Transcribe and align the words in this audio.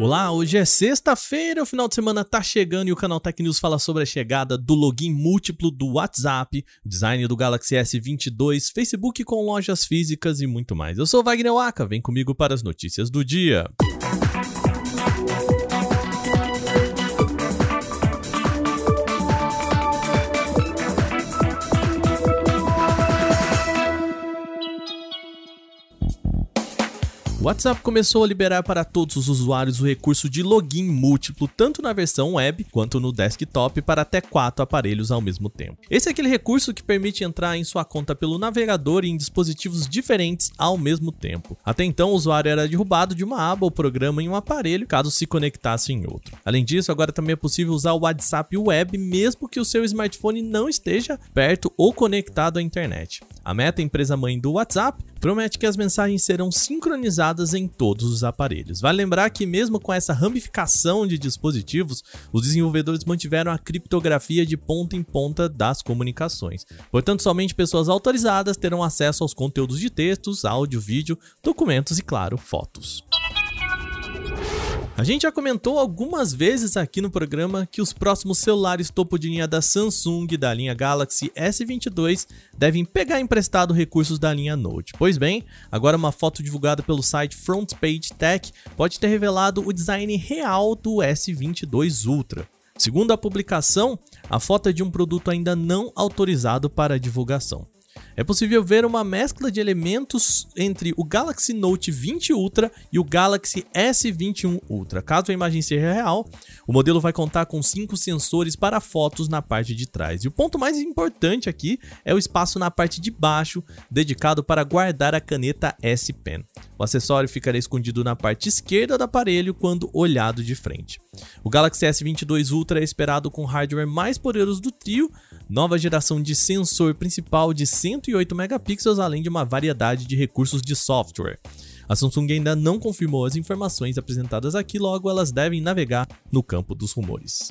Olá, 0.00 0.32
hoje 0.32 0.56
é 0.56 0.64
sexta-feira, 0.64 1.62
o 1.62 1.66
final 1.66 1.86
de 1.86 1.94
semana 1.94 2.24
tá 2.24 2.42
chegando 2.42 2.88
e 2.88 2.92
o 2.92 2.96
canal 2.96 3.20
Tech 3.20 3.42
News 3.42 3.58
fala 3.58 3.78
sobre 3.78 4.02
a 4.02 4.06
chegada 4.06 4.56
do 4.56 4.72
login 4.72 5.12
múltiplo 5.12 5.70
do 5.70 5.92
WhatsApp, 5.92 6.64
o 6.82 6.88
design 6.88 7.28
do 7.28 7.36
Galaxy 7.36 7.74
S22, 7.74 8.72
Facebook 8.72 9.22
com 9.24 9.44
lojas 9.44 9.84
físicas 9.84 10.40
e 10.40 10.46
muito 10.46 10.74
mais. 10.74 10.96
Eu 10.96 11.06
sou 11.06 11.22
Wagner 11.22 11.52
Waka, 11.52 11.86
vem 11.86 12.00
comigo 12.00 12.34
para 12.34 12.54
as 12.54 12.62
notícias 12.62 13.10
do 13.10 13.22
dia. 13.22 13.70
O 27.40 27.44
WhatsApp 27.44 27.80
começou 27.80 28.22
a 28.22 28.26
liberar 28.26 28.62
para 28.62 28.84
todos 28.84 29.16
os 29.16 29.30
usuários 29.30 29.80
o 29.80 29.86
recurso 29.86 30.28
de 30.28 30.42
login 30.42 30.84
múltiplo, 30.84 31.48
tanto 31.48 31.80
na 31.80 31.90
versão 31.90 32.34
web 32.34 32.66
quanto 32.70 33.00
no 33.00 33.10
desktop, 33.10 33.80
para 33.80 34.02
até 34.02 34.20
quatro 34.20 34.62
aparelhos 34.62 35.10
ao 35.10 35.22
mesmo 35.22 35.48
tempo. 35.48 35.78
Esse 35.88 36.10
é 36.10 36.12
aquele 36.12 36.28
recurso 36.28 36.74
que 36.74 36.82
permite 36.82 37.24
entrar 37.24 37.56
em 37.56 37.64
sua 37.64 37.82
conta 37.82 38.14
pelo 38.14 38.38
navegador 38.38 39.06
em 39.06 39.16
dispositivos 39.16 39.88
diferentes 39.88 40.52
ao 40.58 40.76
mesmo 40.76 41.10
tempo. 41.10 41.56
Até 41.64 41.82
então, 41.82 42.10
o 42.10 42.14
usuário 42.14 42.50
era 42.50 42.68
derrubado 42.68 43.14
de 43.14 43.24
uma 43.24 43.50
aba 43.50 43.64
ou 43.64 43.70
programa 43.70 44.22
em 44.22 44.28
um 44.28 44.36
aparelho, 44.36 44.86
caso 44.86 45.10
se 45.10 45.26
conectasse 45.26 45.94
em 45.94 46.04
outro. 46.06 46.36
Além 46.44 46.62
disso, 46.62 46.92
agora 46.92 47.10
também 47.10 47.32
é 47.32 47.36
possível 47.36 47.72
usar 47.72 47.94
o 47.94 48.00
WhatsApp 48.00 48.54
web 48.54 48.98
mesmo 48.98 49.48
que 49.48 49.58
o 49.58 49.64
seu 49.64 49.82
smartphone 49.82 50.42
não 50.42 50.68
esteja 50.68 51.18
perto 51.32 51.72
ou 51.78 51.90
conectado 51.90 52.58
à 52.58 52.62
internet. 52.62 53.22
A 53.44 53.54
Meta, 53.54 53.80
empresa 53.80 54.16
mãe 54.16 54.38
do 54.38 54.52
WhatsApp, 54.52 55.02
promete 55.18 55.58
que 55.58 55.66
as 55.66 55.76
mensagens 55.76 56.24
serão 56.24 56.52
sincronizadas 56.52 57.54
em 57.54 57.66
todos 57.66 58.04
os 58.04 58.22
aparelhos. 58.22 58.80
Vale 58.80 58.98
lembrar 58.98 59.30
que, 59.30 59.46
mesmo 59.46 59.80
com 59.80 59.92
essa 59.92 60.12
ramificação 60.12 61.06
de 61.06 61.18
dispositivos, 61.18 62.02
os 62.32 62.42
desenvolvedores 62.42 63.04
mantiveram 63.04 63.50
a 63.50 63.58
criptografia 63.58 64.44
de 64.44 64.56
ponta 64.56 64.94
em 64.94 65.02
ponta 65.02 65.48
das 65.48 65.82
comunicações. 65.82 66.64
Portanto, 66.90 67.22
somente 67.22 67.54
pessoas 67.54 67.88
autorizadas 67.88 68.56
terão 68.56 68.82
acesso 68.82 69.24
aos 69.24 69.34
conteúdos 69.34 69.80
de 69.80 69.90
textos, 69.90 70.44
áudio, 70.44 70.80
vídeo, 70.80 71.18
documentos 71.42 71.98
e, 71.98 72.02
claro, 72.02 72.36
fotos. 72.36 73.09
A 75.00 75.02
gente 75.02 75.22
já 75.22 75.32
comentou 75.32 75.78
algumas 75.78 76.34
vezes 76.34 76.76
aqui 76.76 77.00
no 77.00 77.10
programa 77.10 77.64
que 77.64 77.80
os 77.80 77.90
próximos 77.90 78.36
celulares 78.36 78.90
topo 78.90 79.18
de 79.18 79.30
linha 79.30 79.48
da 79.48 79.62
Samsung 79.62 80.26
da 80.38 80.52
linha 80.52 80.74
Galaxy 80.74 81.32
S22 81.34 82.26
devem 82.54 82.84
pegar 82.84 83.18
emprestado 83.18 83.72
recursos 83.72 84.18
da 84.18 84.30
linha 84.34 84.54
Note. 84.58 84.92
Pois 84.98 85.16
bem, 85.16 85.42
agora 85.72 85.96
uma 85.96 86.12
foto 86.12 86.42
divulgada 86.42 86.82
pelo 86.82 87.02
site 87.02 87.34
Front 87.34 87.72
Page 87.80 88.12
Tech 88.18 88.52
pode 88.76 89.00
ter 89.00 89.06
revelado 89.06 89.66
o 89.66 89.72
design 89.72 90.14
real 90.16 90.76
do 90.76 90.96
S22 90.96 92.06
Ultra. 92.06 92.46
Segundo 92.76 93.10
a 93.10 93.16
publicação, 93.16 93.98
a 94.28 94.38
foto 94.38 94.68
é 94.68 94.72
de 94.74 94.82
um 94.82 94.90
produto 94.90 95.30
ainda 95.30 95.56
não 95.56 95.90
autorizado 95.96 96.68
para 96.68 97.00
divulgação 97.00 97.66
é 98.16 98.24
possível 98.24 98.62
ver 98.62 98.84
uma 98.84 99.02
mescla 99.02 99.50
de 99.50 99.60
elementos 99.60 100.46
entre 100.56 100.92
o 100.96 101.04
Galaxy 101.04 101.52
Note 101.54 101.90
20 101.90 102.32
Ultra 102.32 102.70
e 102.92 102.98
o 102.98 103.04
Galaxy 103.04 103.64
S21 103.74 104.60
Ultra. 104.68 105.00
Caso 105.00 105.30
a 105.30 105.34
imagem 105.34 105.62
seja 105.62 105.92
real, 105.92 106.28
o 106.66 106.72
modelo 106.72 107.00
vai 107.00 107.12
contar 107.12 107.46
com 107.46 107.62
cinco 107.62 107.96
sensores 107.96 108.54
para 108.54 108.80
fotos 108.80 109.28
na 109.28 109.40
parte 109.40 109.74
de 109.74 109.86
trás. 109.86 110.22
E 110.22 110.28
o 110.28 110.30
ponto 110.30 110.58
mais 110.58 110.78
importante 110.78 111.48
aqui 111.48 111.78
é 112.04 112.14
o 112.14 112.18
espaço 112.18 112.58
na 112.58 112.70
parte 112.70 113.00
de 113.00 113.10
baixo, 113.10 113.62
dedicado 113.90 114.44
para 114.44 114.64
guardar 114.64 115.14
a 115.14 115.20
caneta 115.20 115.74
S 115.80 116.12
Pen. 116.12 116.44
O 116.78 116.84
acessório 116.84 117.28
ficará 117.28 117.56
escondido 117.56 118.04
na 118.04 118.14
parte 118.14 118.48
esquerda 118.48 118.98
do 118.98 119.04
aparelho 119.04 119.54
quando 119.54 119.90
olhado 119.94 120.42
de 120.42 120.54
frente. 120.54 121.00
O 121.42 121.50
Galaxy 121.50 121.86
S22 121.86 122.52
Ultra 122.52 122.80
é 122.80 122.84
esperado 122.84 123.30
com 123.30 123.42
o 123.42 123.46
hardware 123.46 123.86
mais 123.86 124.18
poderoso 124.18 124.60
do 124.60 124.70
trio, 124.70 125.10
nova 125.48 125.78
geração 125.78 126.22
de 126.22 126.34
sensor 126.34 126.94
principal 126.94 127.52
de 127.52 127.66
108 127.66 128.34
megapixels, 128.34 128.98
além 128.98 129.22
de 129.22 129.28
uma 129.28 129.44
variedade 129.44 130.06
de 130.06 130.14
recursos 130.14 130.62
de 130.62 130.76
software. 130.76 131.38
A 131.88 131.96
Samsung 131.96 132.30
ainda 132.32 132.54
não 132.54 132.78
confirmou 132.78 133.24
as 133.24 133.34
informações 133.34 133.98
apresentadas 133.98 134.54
aqui, 134.54 134.78
logo 134.78 135.10
elas 135.10 135.32
devem 135.32 135.60
navegar 135.60 136.06
no 136.30 136.42
campo 136.42 136.74
dos 136.74 136.92
rumores. 136.92 137.50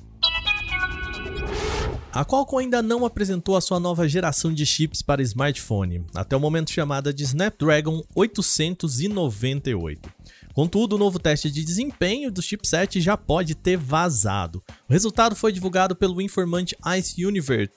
A 2.11 2.25
Qualcomm 2.25 2.59
ainda 2.59 2.81
não 2.81 3.05
apresentou 3.05 3.55
a 3.55 3.61
sua 3.61 3.79
nova 3.79 4.07
geração 4.07 4.51
de 4.51 4.65
chips 4.65 5.01
para 5.01 5.21
smartphone, 5.21 6.03
até 6.15 6.35
o 6.35 6.39
momento 6.39 6.71
chamada 6.71 7.13
de 7.13 7.23
Snapdragon 7.23 8.03
898. 8.15 10.09
Contudo, 10.59 10.97
o 10.97 10.99
novo 10.99 11.17
teste 11.17 11.49
de 11.49 11.63
desempenho 11.63 12.29
do 12.29 12.41
chipset 12.41 12.99
já 12.99 13.15
pode 13.15 13.55
ter 13.55 13.77
vazado. 13.77 14.61
O 14.89 14.91
resultado 14.91 15.33
foi 15.33 15.53
divulgado 15.53 15.95
pelo 15.95 16.21
informante 16.21 16.75
Ice 16.97 17.25
Universe, 17.25 17.71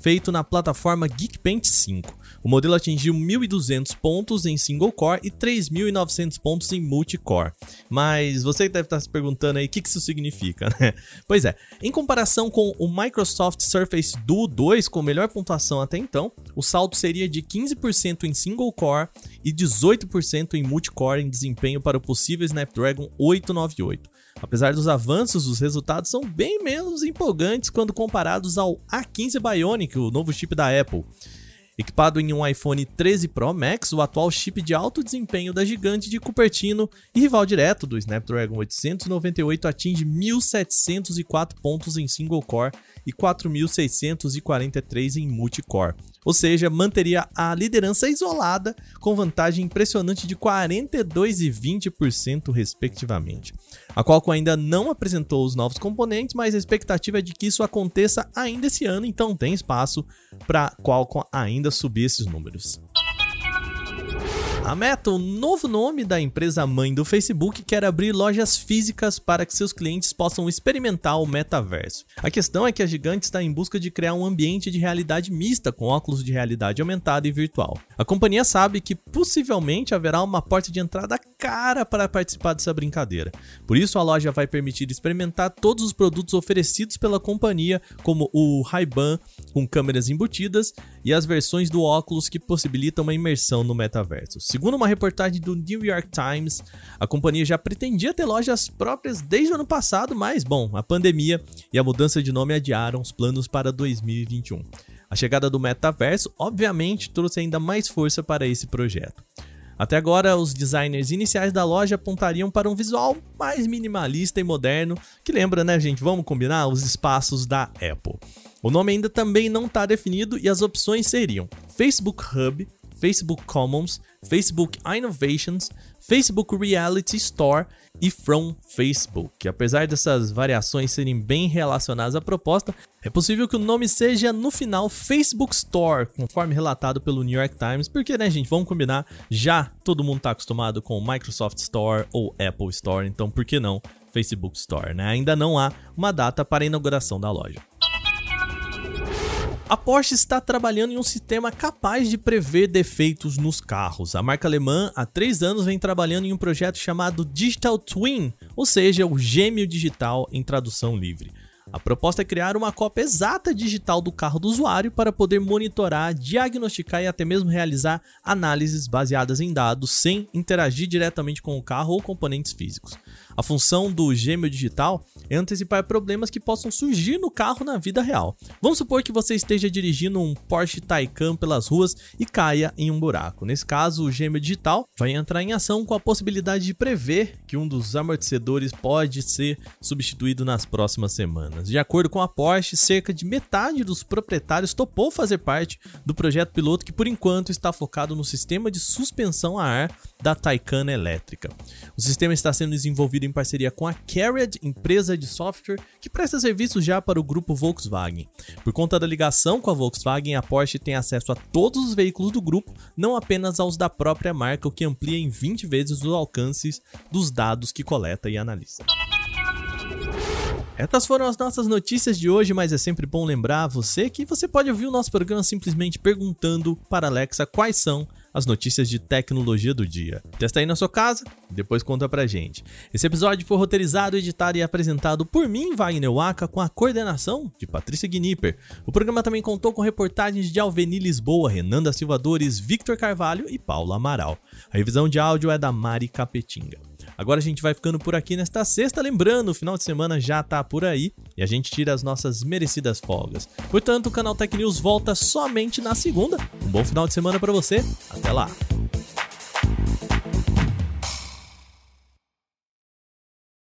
feito 0.00 0.30
na 0.30 0.44
plataforma 0.44 1.08
Geekbench 1.08 1.66
5. 1.66 2.14
O 2.44 2.48
modelo 2.50 2.74
atingiu 2.74 3.14
1.200 3.14 3.96
pontos 3.96 4.44
em 4.44 4.58
single 4.58 4.92
core 4.92 5.22
e 5.24 5.30
3.900 5.30 6.38
pontos 6.38 6.70
em 6.72 6.80
multicore. 6.80 7.52
Mas 7.88 8.42
você 8.42 8.68
deve 8.68 8.84
estar 8.84 9.00
se 9.00 9.08
perguntando 9.08 9.58
aí 9.58 9.64
o 9.64 9.68
que 9.70 9.82
isso 9.82 9.98
significa, 9.98 10.68
né? 10.78 10.92
Pois 11.26 11.46
é, 11.46 11.56
em 11.82 11.90
comparação 11.90 12.50
com 12.50 12.74
o 12.78 12.86
Microsoft 12.86 13.62
Surface 13.62 14.14
Duo 14.26 14.46
2 14.46 14.88
com 14.88 15.00
melhor 15.00 15.28
pontuação 15.28 15.80
até 15.80 15.96
então, 15.96 16.30
o 16.54 16.62
salto 16.62 16.98
seria 16.98 17.26
de 17.26 17.40
15% 17.40 18.24
em 18.24 18.34
single 18.34 18.70
core 18.74 19.08
e 19.42 19.54
18% 19.54 20.52
em 20.52 20.62
multicore 20.62 21.22
em 21.22 21.30
desempenho 21.30 21.80
para 21.80 21.96
o 21.96 22.00
possível 22.00 22.25
Snapdragon 22.34 23.10
898. 23.18 24.10
Apesar 24.40 24.74
dos 24.74 24.88
avanços, 24.88 25.46
os 25.46 25.60
resultados 25.60 26.10
são 26.10 26.20
bem 26.20 26.62
menos 26.62 27.02
empolgantes 27.02 27.70
quando 27.70 27.92
comparados 27.92 28.58
ao 28.58 28.76
A15 28.92 29.40
Bionic, 29.40 29.98
o 29.98 30.10
novo 30.10 30.32
chip 30.32 30.54
da 30.54 30.78
Apple. 30.78 31.04
Equipado 31.78 32.18
em 32.18 32.32
um 32.32 32.46
iPhone 32.46 32.86
13 32.86 33.28
Pro 33.28 33.52
Max, 33.52 33.92
o 33.92 34.00
atual 34.00 34.30
chip 34.30 34.62
de 34.62 34.72
alto 34.72 35.04
desempenho 35.04 35.52
da 35.52 35.62
gigante 35.62 36.08
de 36.08 36.18
Cupertino 36.18 36.88
e 37.14 37.20
rival 37.20 37.44
direto 37.44 37.86
do 37.86 37.98
Snapdragon 37.98 38.56
898 38.56 39.68
atinge 39.68 40.06
1.704 40.06 41.52
pontos 41.60 41.98
em 41.98 42.08
single 42.08 42.40
core 42.40 42.72
e 43.06 43.12
4.643 43.12 45.16
em 45.16 45.28
multicore 45.28 45.94
ou 46.26 46.34
seja, 46.34 46.68
manteria 46.68 47.28
a 47.36 47.54
liderança 47.54 48.10
isolada 48.10 48.74
com 48.98 49.14
vantagem 49.14 49.64
impressionante 49.64 50.26
de 50.26 50.34
42 50.34 51.40
e 51.40 51.48
20% 51.48 52.52
respectivamente. 52.52 53.54
A 53.94 54.02
Qualcomm 54.02 54.32
ainda 54.32 54.56
não 54.56 54.90
apresentou 54.90 55.46
os 55.46 55.54
novos 55.54 55.78
componentes, 55.78 56.34
mas 56.34 56.52
a 56.52 56.58
expectativa 56.58 57.20
é 57.20 57.22
de 57.22 57.32
que 57.32 57.46
isso 57.46 57.62
aconteça 57.62 58.28
ainda 58.34 58.66
esse 58.66 58.84
ano, 58.84 59.06
então 59.06 59.36
tem 59.36 59.54
espaço 59.54 60.04
para 60.48 60.74
Qualcomm 60.82 61.22
ainda 61.32 61.70
subir 61.70 62.06
esses 62.06 62.26
números. 62.26 62.80
A 64.66 64.74
Meta, 64.74 65.12
o 65.12 65.18
novo 65.18 65.68
nome 65.68 66.04
da 66.04 66.20
empresa 66.20 66.66
mãe 66.66 66.92
do 66.92 67.04
Facebook, 67.04 67.62
quer 67.62 67.84
abrir 67.84 68.10
lojas 68.10 68.56
físicas 68.56 69.16
para 69.16 69.46
que 69.46 69.54
seus 69.54 69.72
clientes 69.72 70.12
possam 70.12 70.48
experimentar 70.48 71.22
o 71.22 71.24
metaverso. 71.24 72.04
A 72.16 72.28
questão 72.32 72.66
é 72.66 72.72
que 72.72 72.82
a 72.82 72.86
gigante 72.86 73.26
está 73.26 73.40
em 73.40 73.52
busca 73.52 73.78
de 73.78 73.92
criar 73.92 74.14
um 74.14 74.26
ambiente 74.26 74.68
de 74.68 74.78
realidade 74.78 75.30
mista 75.30 75.70
com 75.70 75.84
óculos 75.84 76.24
de 76.24 76.32
realidade 76.32 76.82
aumentada 76.82 77.28
e 77.28 77.30
virtual. 77.30 77.78
A 77.96 78.04
companhia 78.04 78.42
sabe 78.42 78.80
que 78.80 78.96
possivelmente 78.96 79.94
haverá 79.94 80.20
uma 80.20 80.42
porta 80.42 80.72
de 80.72 80.80
entrada 80.80 81.16
cara 81.38 81.86
para 81.86 82.08
participar 82.08 82.52
dessa 82.54 82.74
brincadeira. 82.74 83.30
Por 83.68 83.76
isso, 83.76 84.00
a 84.00 84.02
loja 84.02 84.32
vai 84.32 84.48
permitir 84.48 84.90
experimentar 84.90 85.48
todos 85.48 85.84
os 85.84 85.92
produtos 85.92 86.34
oferecidos 86.34 86.96
pela 86.96 87.20
companhia, 87.20 87.80
como 88.02 88.28
o 88.32 88.62
Ray-Ban 88.62 89.20
com 89.52 89.64
câmeras 89.64 90.08
embutidas 90.08 90.72
e 91.04 91.14
as 91.14 91.24
versões 91.24 91.70
do 91.70 91.82
óculos 91.82 92.28
que 92.28 92.40
possibilitam 92.40 93.04
uma 93.04 93.14
imersão 93.14 93.62
no 93.62 93.72
metaverso. 93.72 94.40
Segundo 94.56 94.74
uma 94.74 94.88
reportagem 94.88 95.38
do 95.38 95.54
New 95.54 95.84
York 95.84 96.08
Times, 96.08 96.64
a 96.98 97.06
companhia 97.06 97.44
já 97.44 97.58
pretendia 97.58 98.14
ter 98.14 98.24
lojas 98.24 98.70
próprias 98.70 99.20
desde 99.20 99.52
o 99.52 99.56
ano 99.56 99.66
passado, 99.66 100.14
mas, 100.14 100.44
bom, 100.44 100.70
a 100.72 100.82
pandemia 100.82 101.44
e 101.70 101.78
a 101.78 101.84
mudança 101.84 102.22
de 102.22 102.32
nome 102.32 102.54
adiaram 102.54 103.02
os 103.02 103.12
planos 103.12 103.46
para 103.46 103.70
2021. 103.70 104.62
A 105.10 105.14
chegada 105.14 105.50
do 105.50 105.60
metaverso, 105.60 106.32
obviamente, 106.38 107.10
trouxe 107.10 107.40
ainda 107.40 107.60
mais 107.60 107.86
força 107.86 108.22
para 108.22 108.46
esse 108.46 108.66
projeto. 108.66 109.22
Até 109.78 109.98
agora, 109.98 110.34
os 110.38 110.54
designers 110.54 111.10
iniciais 111.10 111.52
da 111.52 111.62
loja 111.62 111.96
apontariam 111.96 112.50
para 112.50 112.70
um 112.70 112.74
visual 112.74 113.14
mais 113.38 113.66
minimalista 113.66 114.40
e 114.40 114.42
moderno, 114.42 114.96
que 115.22 115.32
lembra, 115.32 115.64
né, 115.64 115.78
gente? 115.78 116.02
Vamos 116.02 116.24
combinar? 116.24 116.66
Os 116.66 116.82
espaços 116.82 117.44
da 117.44 117.64
Apple. 117.74 118.18
O 118.62 118.70
nome 118.70 118.92
ainda 118.92 119.10
também 119.10 119.50
não 119.50 119.66
está 119.66 119.84
definido 119.84 120.38
e 120.38 120.48
as 120.48 120.62
opções 120.62 121.08
seriam 121.08 121.46
Facebook 121.76 122.24
Hub, 122.34 122.66
Facebook 122.96 123.44
Commons, 123.44 124.00
Facebook 124.28 124.78
Innovations, 124.86 125.70
Facebook 126.00 126.56
Reality 126.56 127.16
Store 127.16 127.66
e 128.00 128.10
From 128.10 128.54
Facebook. 128.74 129.48
Apesar 129.48 129.86
dessas 129.86 130.30
variações 130.30 130.92
serem 130.92 131.20
bem 131.20 131.48
relacionadas 131.48 132.14
à 132.14 132.20
proposta, 132.20 132.74
é 133.02 133.10
possível 133.10 133.48
que 133.48 133.56
o 133.56 133.60
nome 133.60 133.88
seja 133.88 134.32
no 134.32 134.50
final 134.50 134.88
Facebook 134.88 135.54
Store, 135.54 136.06
conforme 136.06 136.54
relatado 136.54 137.00
pelo 137.00 137.22
New 137.22 137.38
York 137.38 137.56
Times, 137.56 137.88
porque, 137.88 138.18
né, 138.18 138.28
gente, 138.30 138.48
vamos 138.48 138.68
combinar, 138.68 139.06
já 139.30 139.70
todo 139.84 140.04
mundo 140.04 140.18
está 140.18 140.32
acostumado 140.32 140.82
com 140.82 141.00
Microsoft 141.00 141.58
Store 141.58 142.06
ou 142.12 142.34
Apple 142.38 142.68
Store, 142.70 143.06
então 143.06 143.30
por 143.30 143.44
que 143.44 143.60
não 143.60 143.80
Facebook 144.12 144.56
Store, 144.56 144.94
né? 144.94 145.08
Ainda 145.08 145.36
não 145.36 145.58
há 145.58 145.70
uma 145.96 146.10
data 146.10 146.44
para 146.44 146.64
a 146.64 146.66
inauguração 146.66 147.20
da 147.20 147.30
loja. 147.30 147.60
A 149.68 149.76
Porsche 149.76 150.14
está 150.14 150.40
trabalhando 150.40 150.92
em 150.92 150.96
um 150.96 151.02
sistema 151.02 151.50
capaz 151.50 152.08
de 152.08 152.16
prever 152.16 152.68
defeitos 152.68 153.36
nos 153.36 153.60
carros. 153.60 154.14
A 154.14 154.22
marca 154.22 154.46
alemã 154.46 154.92
há 154.94 155.04
três 155.04 155.42
anos 155.42 155.64
vem 155.64 155.76
trabalhando 155.76 156.24
em 156.24 156.32
um 156.32 156.36
projeto 156.36 156.78
chamado 156.78 157.24
Digital 157.24 157.76
Twin, 157.76 158.32
ou 158.54 158.64
seja, 158.64 159.04
o 159.04 159.18
gêmeo 159.18 159.66
digital 159.66 160.28
em 160.30 160.40
tradução 160.40 160.96
livre. 160.96 161.32
A 161.72 161.80
proposta 161.80 162.22
é 162.22 162.24
criar 162.24 162.56
uma 162.56 162.70
cópia 162.70 163.02
exata 163.02 163.52
digital 163.52 164.00
do 164.00 164.12
carro 164.12 164.38
do 164.38 164.46
usuário 164.46 164.88
para 164.88 165.12
poder 165.12 165.40
monitorar, 165.40 166.14
diagnosticar 166.14 167.02
e 167.02 167.08
até 167.08 167.24
mesmo 167.24 167.50
realizar 167.50 168.00
análises 168.22 168.86
baseadas 168.86 169.40
em 169.40 169.52
dados 169.52 169.90
sem 169.90 170.28
interagir 170.32 170.86
diretamente 170.86 171.42
com 171.42 171.58
o 171.58 171.62
carro 171.62 171.94
ou 171.94 172.00
componentes 172.00 172.52
físicos. 172.52 172.96
A 173.36 173.42
função 173.42 173.90
do 173.90 174.14
gêmeo 174.14 174.48
digital 174.50 175.04
é 175.28 175.36
antecipar 175.36 175.84
problemas 175.84 176.30
que 176.30 176.40
possam 176.40 176.70
surgir 176.70 177.18
no 177.18 177.30
carro 177.30 177.64
na 177.64 177.78
vida 177.78 178.02
real. 178.02 178.36
Vamos 178.62 178.78
supor 178.78 179.02
que 179.02 179.12
você 179.12 179.34
esteja 179.34 179.70
dirigindo 179.70 180.20
um 180.20 180.34
Porsche 180.34 180.80
Taycan 180.80 181.36
pelas 181.36 181.66
ruas 181.66 181.96
e 182.18 182.24
caia 182.24 182.72
em 182.76 182.90
um 182.90 183.00
buraco. 183.00 183.44
Nesse 183.44 183.64
caso, 183.64 184.04
o 184.04 184.12
gêmeo 184.12 184.40
digital 184.40 184.88
vai 184.98 185.12
entrar 185.12 185.42
em 185.42 185.52
ação 185.52 185.84
com 185.84 185.94
a 185.94 186.00
possibilidade 186.00 186.64
de 186.64 186.74
prever 186.74 187.38
que 187.46 187.56
um 187.56 187.66
dos 187.66 187.96
amortecedores 187.96 188.72
pode 188.72 189.22
ser 189.22 189.58
substituído 189.80 190.44
nas 190.44 190.64
próximas 190.64 191.12
semanas. 191.12 191.68
De 191.68 191.78
acordo 191.78 192.10
com 192.10 192.20
a 192.20 192.28
Porsche, 192.28 192.76
cerca 192.76 193.12
de 193.12 193.24
metade 193.24 193.84
dos 193.84 194.02
proprietários 194.02 194.74
topou 194.74 195.10
fazer 195.10 195.38
parte 195.38 195.78
do 196.04 196.14
projeto 196.14 196.52
piloto 196.52 196.84
que 196.84 196.92
por 196.92 197.06
enquanto 197.06 197.50
está 197.50 197.72
focado 197.72 198.14
no 198.14 198.24
sistema 198.24 198.70
de 198.70 198.78
suspensão 198.78 199.58
a 199.58 199.64
ar 199.64 199.98
da 200.22 200.34
Taycan 200.34 200.90
elétrica. 200.90 201.50
O 201.96 202.00
sistema 202.00 202.34
está 202.34 202.52
sendo 202.52 202.70
desenvolvido 202.70 203.05
em 203.14 203.32
parceria 203.32 203.70
com 203.70 203.86
a 203.86 203.94
Carried, 203.94 204.58
empresa 204.62 205.16
de 205.16 205.26
software 205.26 205.78
que 206.00 206.10
presta 206.10 206.40
serviços 206.40 206.84
já 206.84 207.00
para 207.00 207.20
o 207.20 207.24
grupo 207.24 207.54
Volkswagen. 207.54 208.28
Por 208.64 208.72
conta 208.72 208.98
da 208.98 209.06
ligação 209.06 209.60
com 209.60 209.70
a 209.70 209.74
Volkswagen, 209.74 210.34
a 210.34 210.42
Porsche 210.42 210.78
tem 210.78 210.94
acesso 210.94 211.32
a 211.32 211.36
todos 211.36 211.86
os 211.86 211.94
veículos 211.94 212.32
do 212.32 212.40
grupo, 212.40 212.74
não 212.96 213.16
apenas 213.16 213.60
aos 213.60 213.76
da 213.76 213.88
própria 213.88 214.34
marca, 214.34 214.68
o 214.68 214.72
que 214.72 214.84
amplia 214.84 215.18
em 215.18 215.28
20 215.28 215.66
vezes 215.66 216.02
os 216.02 216.12
alcances 216.12 216.80
dos 217.10 217.30
dados 217.30 217.72
que 217.72 217.84
coleta 217.84 218.28
e 218.28 218.36
analisa. 218.36 218.84
Essas 220.78 221.06
foram 221.06 221.26
as 221.26 221.38
nossas 221.38 221.66
notícias 221.66 222.18
de 222.18 222.28
hoje, 222.28 222.52
mas 222.52 222.70
é 222.70 222.76
sempre 222.76 223.06
bom 223.06 223.24
lembrar 223.24 223.66
você 223.66 224.10
que 224.10 224.26
você 224.26 224.46
pode 224.46 224.70
ouvir 224.70 224.86
o 224.86 224.90
nosso 224.90 225.10
programa 225.10 225.42
simplesmente 225.42 225.98
perguntando 225.98 226.76
para 226.90 227.06
Alexa 227.06 227.46
quais 227.46 227.76
são 227.76 228.06
as 228.36 228.44
notícias 228.44 228.86
de 228.86 228.98
tecnologia 228.98 229.72
do 229.72 229.86
dia. 229.86 230.22
Testa 230.38 230.60
aí 230.60 230.66
na 230.66 230.76
sua 230.76 230.90
casa 230.90 231.24
depois 231.50 231.82
conta 231.82 232.06
pra 232.06 232.26
gente. 232.26 232.62
Esse 232.92 233.06
episódio 233.06 233.46
foi 233.46 233.56
roteirizado, 233.56 234.14
editado 234.14 234.58
e 234.58 234.62
apresentado 234.62 235.24
por 235.24 235.48
mim, 235.48 235.74
Wagner 235.74 236.12
Waka, 236.12 236.46
com 236.46 236.60
a 236.60 236.68
coordenação 236.68 237.50
de 237.58 237.66
Patrícia 237.66 238.06
Gnipper. 238.06 238.58
O 238.84 238.92
programa 238.92 239.22
também 239.22 239.40
contou 239.40 239.72
com 239.72 239.80
reportagens 239.80 240.52
de 240.52 240.60
Alveni 240.60 240.98
Lisboa, 240.98 241.48
Renan 241.48 241.82
da 241.82 241.94
Silvadores, 241.94 242.58
Victor 242.58 242.98
Carvalho 242.98 243.46
e 243.48 243.58
Paulo 243.58 243.94
Amaral. 243.94 244.36
A 244.70 244.76
revisão 244.76 245.08
de 245.08 245.18
áudio 245.18 245.50
é 245.50 245.56
da 245.56 245.72
Mari 245.72 246.06
Capetinga. 246.06 246.78
Agora 247.16 247.40
a 247.40 247.42
gente 247.42 247.62
vai 247.62 247.72
ficando 247.72 247.98
por 247.98 248.14
aqui 248.14 248.36
nesta 248.36 248.62
sexta, 248.66 249.00
lembrando, 249.00 249.48
o 249.48 249.54
final 249.54 249.78
de 249.78 249.84
semana 249.84 250.20
já 250.20 250.42
tá 250.42 250.62
por 250.62 250.84
aí 250.84 251.14
e 251.36 251.42
a 251.42 251.46
gente 251.46 251.70
tira 251.70 251.92
as 251.92 252.02
nossas 252.02 252.42
merecidas 252.42 253.00
folgas. 253.00 253.48
Portanto, 253.70 254.06
o 254.06 254.10
canal 254.10 254.34
Tech 254.34 254.56
News 254.56 254.78
volta 254.78 255.14
somente 255.14 255.80
na 255.80 255.94
segunda. 255.94 256.38
Um 256.64 256.68
bom 256.68 256.84
final 256.84 257.06
de 257.06 257.14
semana 257.14 257.38
para 257.38 257.52
você. 257.52 257.84
Até 258.10 258.32
lá. 258.32 258.50